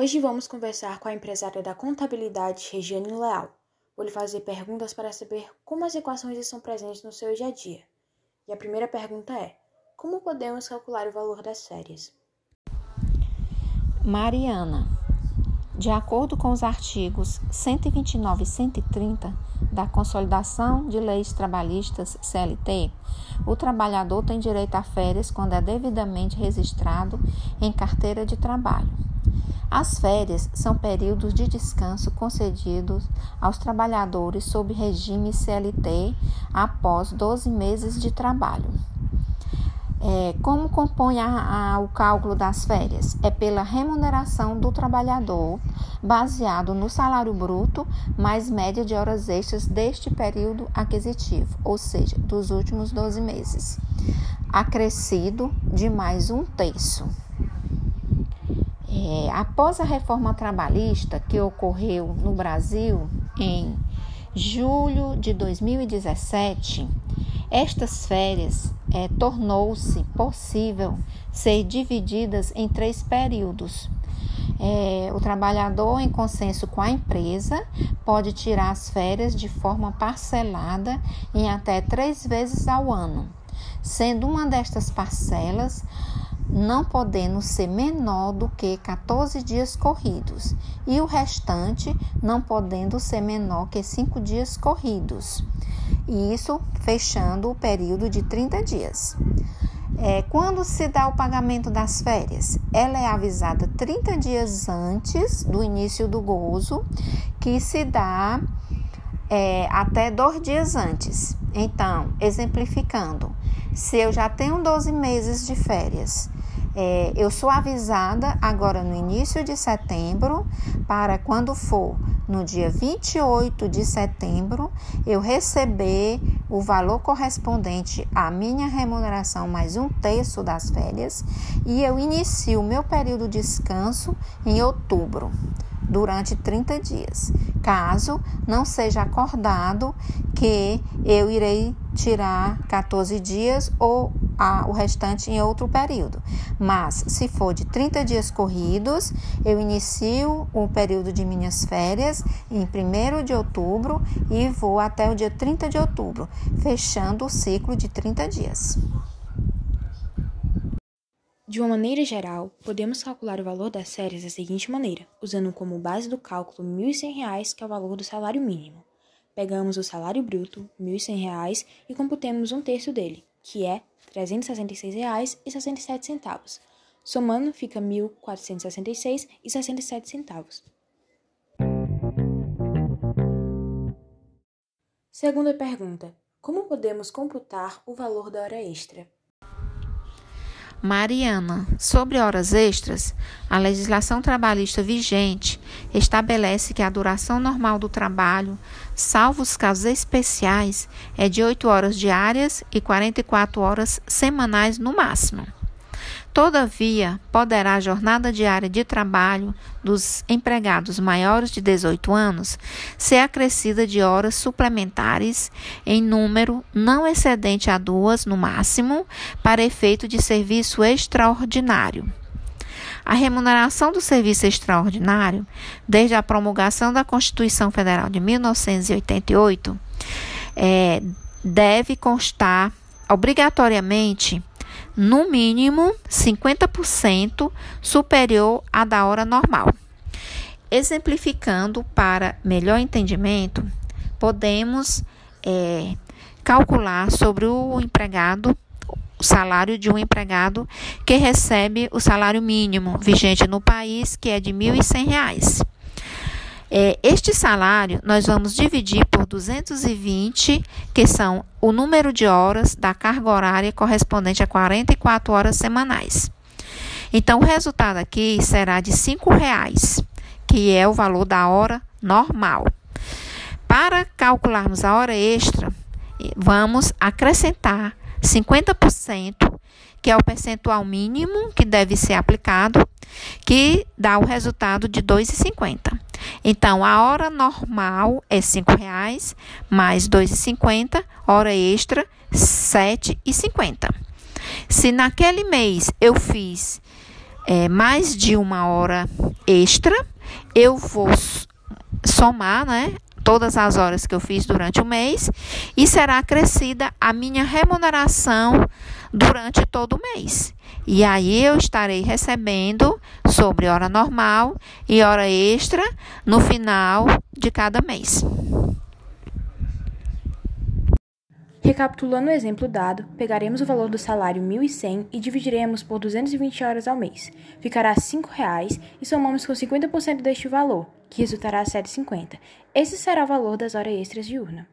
Hoje 0.00 0.18
vamos 0.18 0.48
conversar 0.48 0.98
com 0.98 1.08
a 1.08 1.12
empresária 1.12 1.62
da 1.62 1.74
contabilidade 1.74 2.70
Regiane 2.72 3.12
Leal. 3.12 3.50
Vou 3.94 4.02
lhe 4.02 4.10
fazer 4.10 4.40
perguntas 4.40 4.94
para 4.94 5.12
saber 5.12 5.46
como 5.62 5.84
as 5.84 5.94
equações 5.94 6.38
estão 6.38 6.58
presentes 6.58 7.02
no 7.02 7.12
seu 7.12 7.34
dia 7.34 7.48
a 7.48 7.50
dia. 7.50 7.82
E 8.48 8.52
a 8.54 8.56
primeira 8.56 8.88
pergunta 8.88 9.34
é: 9.34 9.54
como 9.98 10.22
podemos 10.22 10.66
calcular 10.66 11.06
o 11.06 11.12
valor 11.12 11.42
das 11.42 11.68
férias? 11.68 12.14
Mariana, 14.02 14.88
de 15.74 15.90
acordo 15.90 16.34
com 16.34 16.50
os 16.50 16.62
artigos 16.62 17.38
129 17.50 18.44
e 18.44 18.46
130 18.46 19.34
da 19.70 19.86
Consolidação 19.86 20.88
de 20.88 20.98
Leis 20.98 21.34
Trabalhistas 21.34 22.16
CLT, 22.22 22.90
o 23.46 23.54
trabalhador 23.54 24.24
tem 24.24 24.40
direito 24.40 24.76
a 24.76 24.82
férias 24.82 25.30
quando 25.30 25.52
é 25.52 25.60
devidamente 25.60 26.38
registrado 26.38 27.20
em 27.60 27.70
carteira 27.70 28.24
de 28.24 28.38
trabalho. 28.38 29.09
As 29.70 30.00
férias 30.00 30.50
são 30.52 30.76
períodos 30.76 31.32
de 31.32 31.46
descanso 31.46 32.10
concedidos 32.10 33.08
aos 33.40 33.56
trabalhadores 33.56 34.44
sob 34.44 34.74
regime 34.74 35.32
CLT 35.32 36.12
após 36.52 37.12
12 37.12 37.48
meses 37.48 38.00
de 38.00 38.10
trabalho. 38.10 38.68
É, 40.02 40.34
como 40.42 40.68
compõe 40.70 41.20
a, 41.20 41.74
a, 41.74 41.78
o 41.78 41.86
cálculo 41.86 42.34
das 42.34 42.64
férias? 42.64 43.16
É 43.22 43.30
pela 43.30 43.62
remuneração 43.62 44.58
do 44.58 44.72
trabalhador, 44.72 45.60
baseado 46.02 46.74
no 46.74 46.88
salário 46.88 47.32
bruto 47.32 47.86
mais 48.18 48.50
média 48.50 48.84
de 48.84 48.94
horas 48.94 49.28
extras 49.28 49.66
deste 49.66 50.10
período 50.10 50.68
aquisitivo, 50.74 51.56
ou 51.62 51.78
seja, 51.78 52.16
dos 52.18 52.50
últimos 52.50 52.90
12 52.90 53.20
meses, 53.20 53.78
acrescido 54.52 55.52
de 55.62 55.88
mais 55.88 56.28
um 56.28 56.44
terço. 56.44 57.06
Após 59.40 59.80
a 59.80 59.84
reforma 59.84 60.34
trabalhista 60.34 61.18
que 61.18 61.40
ocorreu 61.40 62.14
no 62.22 62.34
Brasil 62.34 63.08
em 63.38 63.74
julho 64.34 65.16
de 65.16 65.32
2017, 65.32 66.86
estas 67.50 68.04
férias 68.04 68.70
é, 68.92 69.08
tornou-se 69.18 70.04
possível 70.14 70.98
ser 71.32 71.64
divididas 71.64 72.52
em 72.54 72.68
três 72.68 73.02
períodos. 73.02 73.88
É, 74.60 75.10
o 75.14 75.18
trabalhador, 75.18 76.00
em 76.00 76.10
consenso 76.10 76.66
com 76.66 76.82
a 76.82 76.90
empresa, 76.90 77.66
pode 78.04 78.34
tirar 78.34 78.70
as 78.70 78.90
férias 78.90 79.34
de 79.34 79.48
forma 79.48 79.92
parcelada 79.92 81.00
em 81.34 81.48
até 81.48 81.80
três 81.80 82.26
vezes 82.26 82.68
ao 82.68 82.92
ano, 82.92 83.26
sendo 83.80 84.28
uma 84.28 84.44
destas 84.44 84.90
parcelas 84.90 85.82
não 86.52 86.84
podendo 86.84 87.40
ser 87.40 87.68
menor 87.68 88.32
do 88.32 88.48
que 88.48 88.76
14 88.78 89.42
dias 89.42 89.76
corridos, 89.76 90.54
e 90.86 91.00
o 91.00 91.06
restante 91.06 91.96
não 92.22 92.40
podendo 92.40 92.98
ser 92.98 93.20
menor 93.20 93.68
que 93.68 93.82
5 93.82 94.20
dias 94.20 94.56
corridos. 94.56 95.44
E 96.08 96.34
isso 96.34 96.60
fechando 96.80 97.50
o 97.50 97.54
período 97.54 98.10
de 98.10 98.22
30 98.22 98.62
dias. 98.64 99.16
É, 99.98 100.22
quando 100.22 100.64
se 100.64 100.88
dá 100.88 101.08
o 101.08 101.12
pagamento 101.12 101.70
das 101.70 102.00
férias? 102.00 102.58
Ela 102.72 102.98
é 102.98 103.06
avisada 103.06 103.68
30 103.76 104.16
dias 104.16 104.68
antes 104.68 105.44
do 105.44 105.62
início 105.62 106.08
do 106.08 106.20
gozo, 106.20 106.84
que 107.38 107.60
se 107.60 107.84
dá 107.84 108.40
é, 109.28 109.68
até 109.70 110.10
dois 110.10 110.40
dias 110.40 110.74
antes. 110.74 111.36
Então, 111.54 112.12
exemplificando, 112.20 113.34
se 113.74 113.98
eu 113.98 114.12
já 114.12 114.28
tenho 114.28 114.62
12 114.62 114.90
meses 114.90 115.46
de 115.46 115.54
férias 115.54 116.30
é, 116.74 117.12
eu 117.16 117.30
sou 117.30 117.50
avisada 117.50 118.38
agora 118.40 118.84
no 118.84 118.94
início 118.94 119.42
de 119.42 119.56
setembro, 119.56 120.46
para 120.86 121.18
quando 121.18 121.54
for 121.54 121.96
no 122.28 122.44
dia 122.44 122.70
28 122.70 123.68
de 123.68 123.84
setembro, 123.84 124.70
eu 125.04 125.20
receber 125.20 126.20
o 126.48 126.60
valor 126.60 127.00
correspondente 127.00 128.06
à 128.14 128.30
minha 128.30 128.68
remuneração 128.68 129.48
mais 129.48 129.76
um 129.76 129.88
terço 129.88 130.42
das 130.42 130.70
férias 130.70 131.24
e 131.66 131.82
eu 131.82 131.98
inicio 131.98 132.60
o 132.60 132.64
meu 132.64 132.84
período 132.84 133.28
de 133.28 133.40
descanso 133.40 134.14
em 134.46 134.62
outubro 134.62 135.30
durante 135.80 136.36
30 136.36 136.80
dias. 136.80 137.32
Caso 137.62 138.20
não 138.46 138.64
seja 138.64 139.02
acordado 139.02 139.94
que 140.34 140.82
eu 141.04 141.30
irei 141.30 141.74
tirar 141.94 142.58
14 142.68 143.18
dias 143.18 143.72
ou 143.78 144.12
a, 144.40 144.66
o 144.66 144.72
restante 144.72 145.30
em 145.30 145.42
outro 145.42 145.68
período. 145.68 146.22
Mas, 146.58 147.04
se 147.06 147.28
for 147.28 147.52
de 147.52 147.66
30 147.66 148.02
dias 148.06 148.30
corridos, 148.30 149.12
eu 149.44 149.60
inicio 149.60 150.48
o 150.54 150.66
período 150.66 151.12
de 151.12 151.26
minhas 151.26 151.66
férias 151.66 152.24
em 152.50 152.62
1 152.62 153.22
de 153.22 153.34
outubro 153.34 154.00
e 154.30 154.48
vou 154.48 154.80
até 154.80 155.10
o 155.10 155.14
dia 155.14 155.30
30 155.30 155.68
de 155.68 155.76
outubro, 155.76 156.26
fechando 156.62 157.26
o 157.26 157.28
ciclo 157.28 157.76
de 157.76 157.88
30 157.88 158.28
dias. 158.28 158.78
De 161.46 161.60
uma 161.60 161.70
maneira 161.70 162.04
geral, 162.04 162.50
podemos 162.64 163.02
calcular 163.02 163.40
o 163.40 163.44
valor 163.44 163.70
das 163.70 163.94
férias 163.94 164.22
da 164.22 164.30
seguinte 164.30 164.70
maneira, 164.70 165.06
usando 165.20 165.52
como 165.52 165.78
base 165.78 166.08
do 166.08 166.16
cálculo 166.16 166.66
R$ 166.78 166.86
1.100, 166.86 167.54
que 167.56 167.62
é 167.62 167.66
o 167.66 167.68
valor 167.68 167.96
do 167.96 168.04
salário 168.04 168.40
mínimo. 168.40 168.84
Pegamos 169.34 169.76
o 169.76 169.82
salário 169.82 170.22
bruto, 170.22 170.70
R$ 170.78 170.86
1.100, 170.86 171.66
e 171.88 171.94
computemos 171.94 172.52
um 172.52 172.62
terço 172.62 172.92
dele, 172.92 173.24
que 173.42 173.64
é 173.64 173.74
R$ 173.74 173.82
366,67. 174.14 176.60
Somando, 177.02 177.52
fica 177.52 177.80
R$ 177.80 177.86
1.466,67. 177.86 180.62
Segunda 185.10 185.52
pergunta: 185.52 186.16
Como 186.40 186.62
podemos 186.64 187.10
computar 187.10 187.82
o 187.84 187.94
valor 187.94 188.30
da 188.30 188.42
hora 188.42 188.62
extra? 188.62 189.10
Mariana, 190.82 191.66
sobre 191.78 192.18
horas 192.18 192.54
extras, 192.54 193.14
a 193.50 193.58
legislação 193.58 194.22
trabalhista 194.22 194.82
vigente 194.82 195.60
estabelece 195.92 196.72
que 196.72 196.80
a 196.82 196.88
duração 196.88 197.38
normal 197.38 197.78
do 197.78 197.86
trabalho, 197.86 198.58
salvo 198.94 199.42
os 199.42 199.58
casos 199.58 199.84
especiais, 199.84 200.88
é 201.18 201.28
de 201.28 201.42
8 201.42 201.68
horas 201.68 201.98
diárias 201.98 202.64
e 202.72 202.80
44 202.80 203.60
horas 203.60 204.00
semanais 204.06 204.78
no 204.78 204.96
máximo. 204.96 205.46
Todavia, 206.32 207.20
poderá 207.32 207.74
a 207.74 207.80
jornada 207.80 208.32
diária 208.32 208.68
de 208.68 208.84
trabalho 208.84 209.52
dos 209.82 210.24
empregados 210.28 211.00
maiores 211.00 211.50
de 211.50 211.60
18 211.60 212.12
anos 212.12 212.56
ser 212.96 213.18
acrescida 213.18 213.84
de 213.84 214.00
horas 214.00 214.36
suplementares 214.36 215.50
em 215.84 216.00
número 216.00 216.64
não 216.72 217.04
excedente 217.04 217.68
a 217.68 217.78
duas 217.78 218.26
no 218.26 218.36
máximo, 218.36 219.06
para 219.42 219.62
efeito 219.62 220.06
de 220.06 220.22
serviço 220.22 220.84
extraordinário. 220.84 222.10
A 223.04 223.14
remuneração 223.14 223.90
do 223.90 224.00
serviço 224.00 224.46
extraordinário, 224.46 225.44
desde 225.88 226.14
a 226.14 226.22
promulgação 226.22 226.92
da 226.92 227.02
Constituição 227.02 227.72
Federal 227.72 228.08
de 228.08 228.20
1988, 228.20 229.78
é, 230.54 231.02
deve 231.42 231.96
constar 231.96 232.72
obrigatoriamente 233.08 234.40
no 234.96 235.30
mínimo 235.30 235.94
50% 236.08 237.50
superior 237.80 238.62
à 238.72 238.84
da 238.84 239.04
hora 239.06 239.24
normal. 239.24 239.72
Exemplificando 240.70 241.84
para 241.94 242.38
melhor 242.44 242.78
entendimento, 242.78 243.66
podemos 244.18 245.02
é, 245.44 245.94
calcular 246.44 247.10
sobre 247.10 247.46
o 247.46 247.80
empregado 247.80 248.56
o 249.18 249.22
salário 249.22 249.78
de 249.78 249.90
um 249.90 249.98
empregado 249.98 250.66
que 251.04 251.16
recebe 251.16 251.88
o 251.92 252.00
salário 252.00 252.40
mínimo 252.40 252.96
vigente 252.98 253.46
no 253.46 253.60
país, 253.60 254.16
que 254.16 254.30
é 254.30 254.40
de 254.40 254.50
R$ 254.50 254.72
1.100. 254.72 255.62
É, 256.70 256.96
este 257.02 257.34
salário 257.34 258.00
nós 258.04 258.26
vamos 258.26 258.54
dividir 258.54 259.04
por 259.06 259.26
220, 259.26 260.64
que 260.94 261.06
são 261.06 261.44
o 261.60 261.72
número 261.72 262.12
de 262.12 262.26
horas 262.26 262.76
da 262.76 262.94
carga 262.94 263.28
horária 263.28 263.72
correspondente 263.72 264.42
a 264.42 264.46
44 264.46 265.32
horas 265.32 265.56
semanais. 265.56 266.30
Então, 267.12 267.40
o 267.40 267.44
resultado 267.44 267.96
aqui 267.96 268.38
será 268.40 268.80
de 268.80 268.92
R$ 268.92 268.96
5,00, 268.96 270.04
que 270.46 270.72
é 270.72 270.86
o 270.86 270.92
valor 270.92 271.24
da 271.24 271.48
hora 271.48 271.82
normal. 272.00 272.64
Para 273.66 274.04
calcularmos 274.16 274.84
a 274.84 274.94
hora 274.94 275.14
extra, 275.14 275.72
vamos 276.36 276.92
acrescentar 277.00 277.96
50% 278.22 279.49
que 280.02 280.10
é 280.10 280.16
o 280.16 280.24
percentual 280.24 280.84
mínimo 280.84 281.52
que 281.54 281.64
deve 281.64 281.96
ser 281.96 282.14
aplicado, 282.14 282.86
que 283.44 283.86
dá 283.96 284.18
o 284.18 284.24
resultado 284.24 284.88
de 284.88 285.00
R$ 285.00 285.06
2,50. 285.06 285.98
Então, 286.44 286.84
a 286.84 287.02
hora 287.02 287.30
normal 287.30 288.22
é 288.28 288.36
R$ 288.36 288.42
5,00 288.42 289.34
mais 289.68 290.04
R$ 290.04 290.10
2,50, 290.10 291.02
hora 291.26 291.54
extra 291.54 292.02
R$ 292.30 292.38
7,50. 292.38 293.90
Se 294.68 294.92
naquele 294.92 295.44
mês 295.44 295.90
eu 296.00 296.18
fiz 296.18 296.80
é, 297.46 297.68
mais 297.68 298.16
de 298.16 298.36
uma 298.36 298.66
hora 298.66 299.08
extra, 299.46 299.94
eu 300.54 300.76
vou 300.76 301.08
somar, 302.04 302.66
né? 302.66 302.94
Todas 303.22 303.56
as 303.56 303.76
horas 303.76 304.06
que 304.06 304.14
eu 304.14 304.20
fiz 304.20 304.46
durante 304.46 304.80
o 304.80 304.84
mês 304.84 305.30
e 305.76 305.86
será 305.86 306.18
acrescida 306.18 306.92
a 307.00 307.12
minha 307.12 307.44
remuneração 307.44 308.66
durante 309.12 309.64
todo 309.66 309.94
o 309.94 310.00
mês. 310.14 310.54
E 310.86 311.04
aí 311.04 311.44
eu 311.44 311.56
estarei 311.56 312.02
recebendo 312.02 313.00
sobre 313.26 313.68
hora 313.68 313.88
normal 313.88 314.56
e 314.88 315.02
hora 315.02 315.28
extra 315.28 315.82
no 316.24 316.40
final 316.40 317.06
de 317.36 317.50
cada 317.50 317.80
mês. 317.80 318.24
Recapitulando 321.62 322.28
o 322.28 322.32
exemplo 322.32 322.66
dado, 322.66 323.04
pegaremos 323.16 323.60
o 323.60 323.66
valor 323.66 323.88
do 323.88 323.96
salário 323.96 324.42
1.100 324.42 325.06
e 325.12 325.20
dividiremos 325.20 325.82
por 325.82 325.98
220 326.00 326.64
horas 326.64 326.88
ao 326.88 326.96
mês. 326.96 327.30
Ficará 327.60 327.90
R$ 327.90 328.00
5,00 328.00 328.80
e 329.00 329.06
somamos 329.06 329.46
com 329.46 329.52
50% 329.52 330.20
deste 330.20 330.48
valor, 330.48 330.86
que 331.08 331.22
resultará 331.22 331.58
R$ 331.60 331.66
7,50. 331.66 332.38
Esse 332.74 332.96
será 332.96 333.24
o 333.24 333.26
valor 333.26 333.56
das 333.56 333.74
horas 333.74 333.92
extras 333.92 334.26
diurna. 334.26 334.66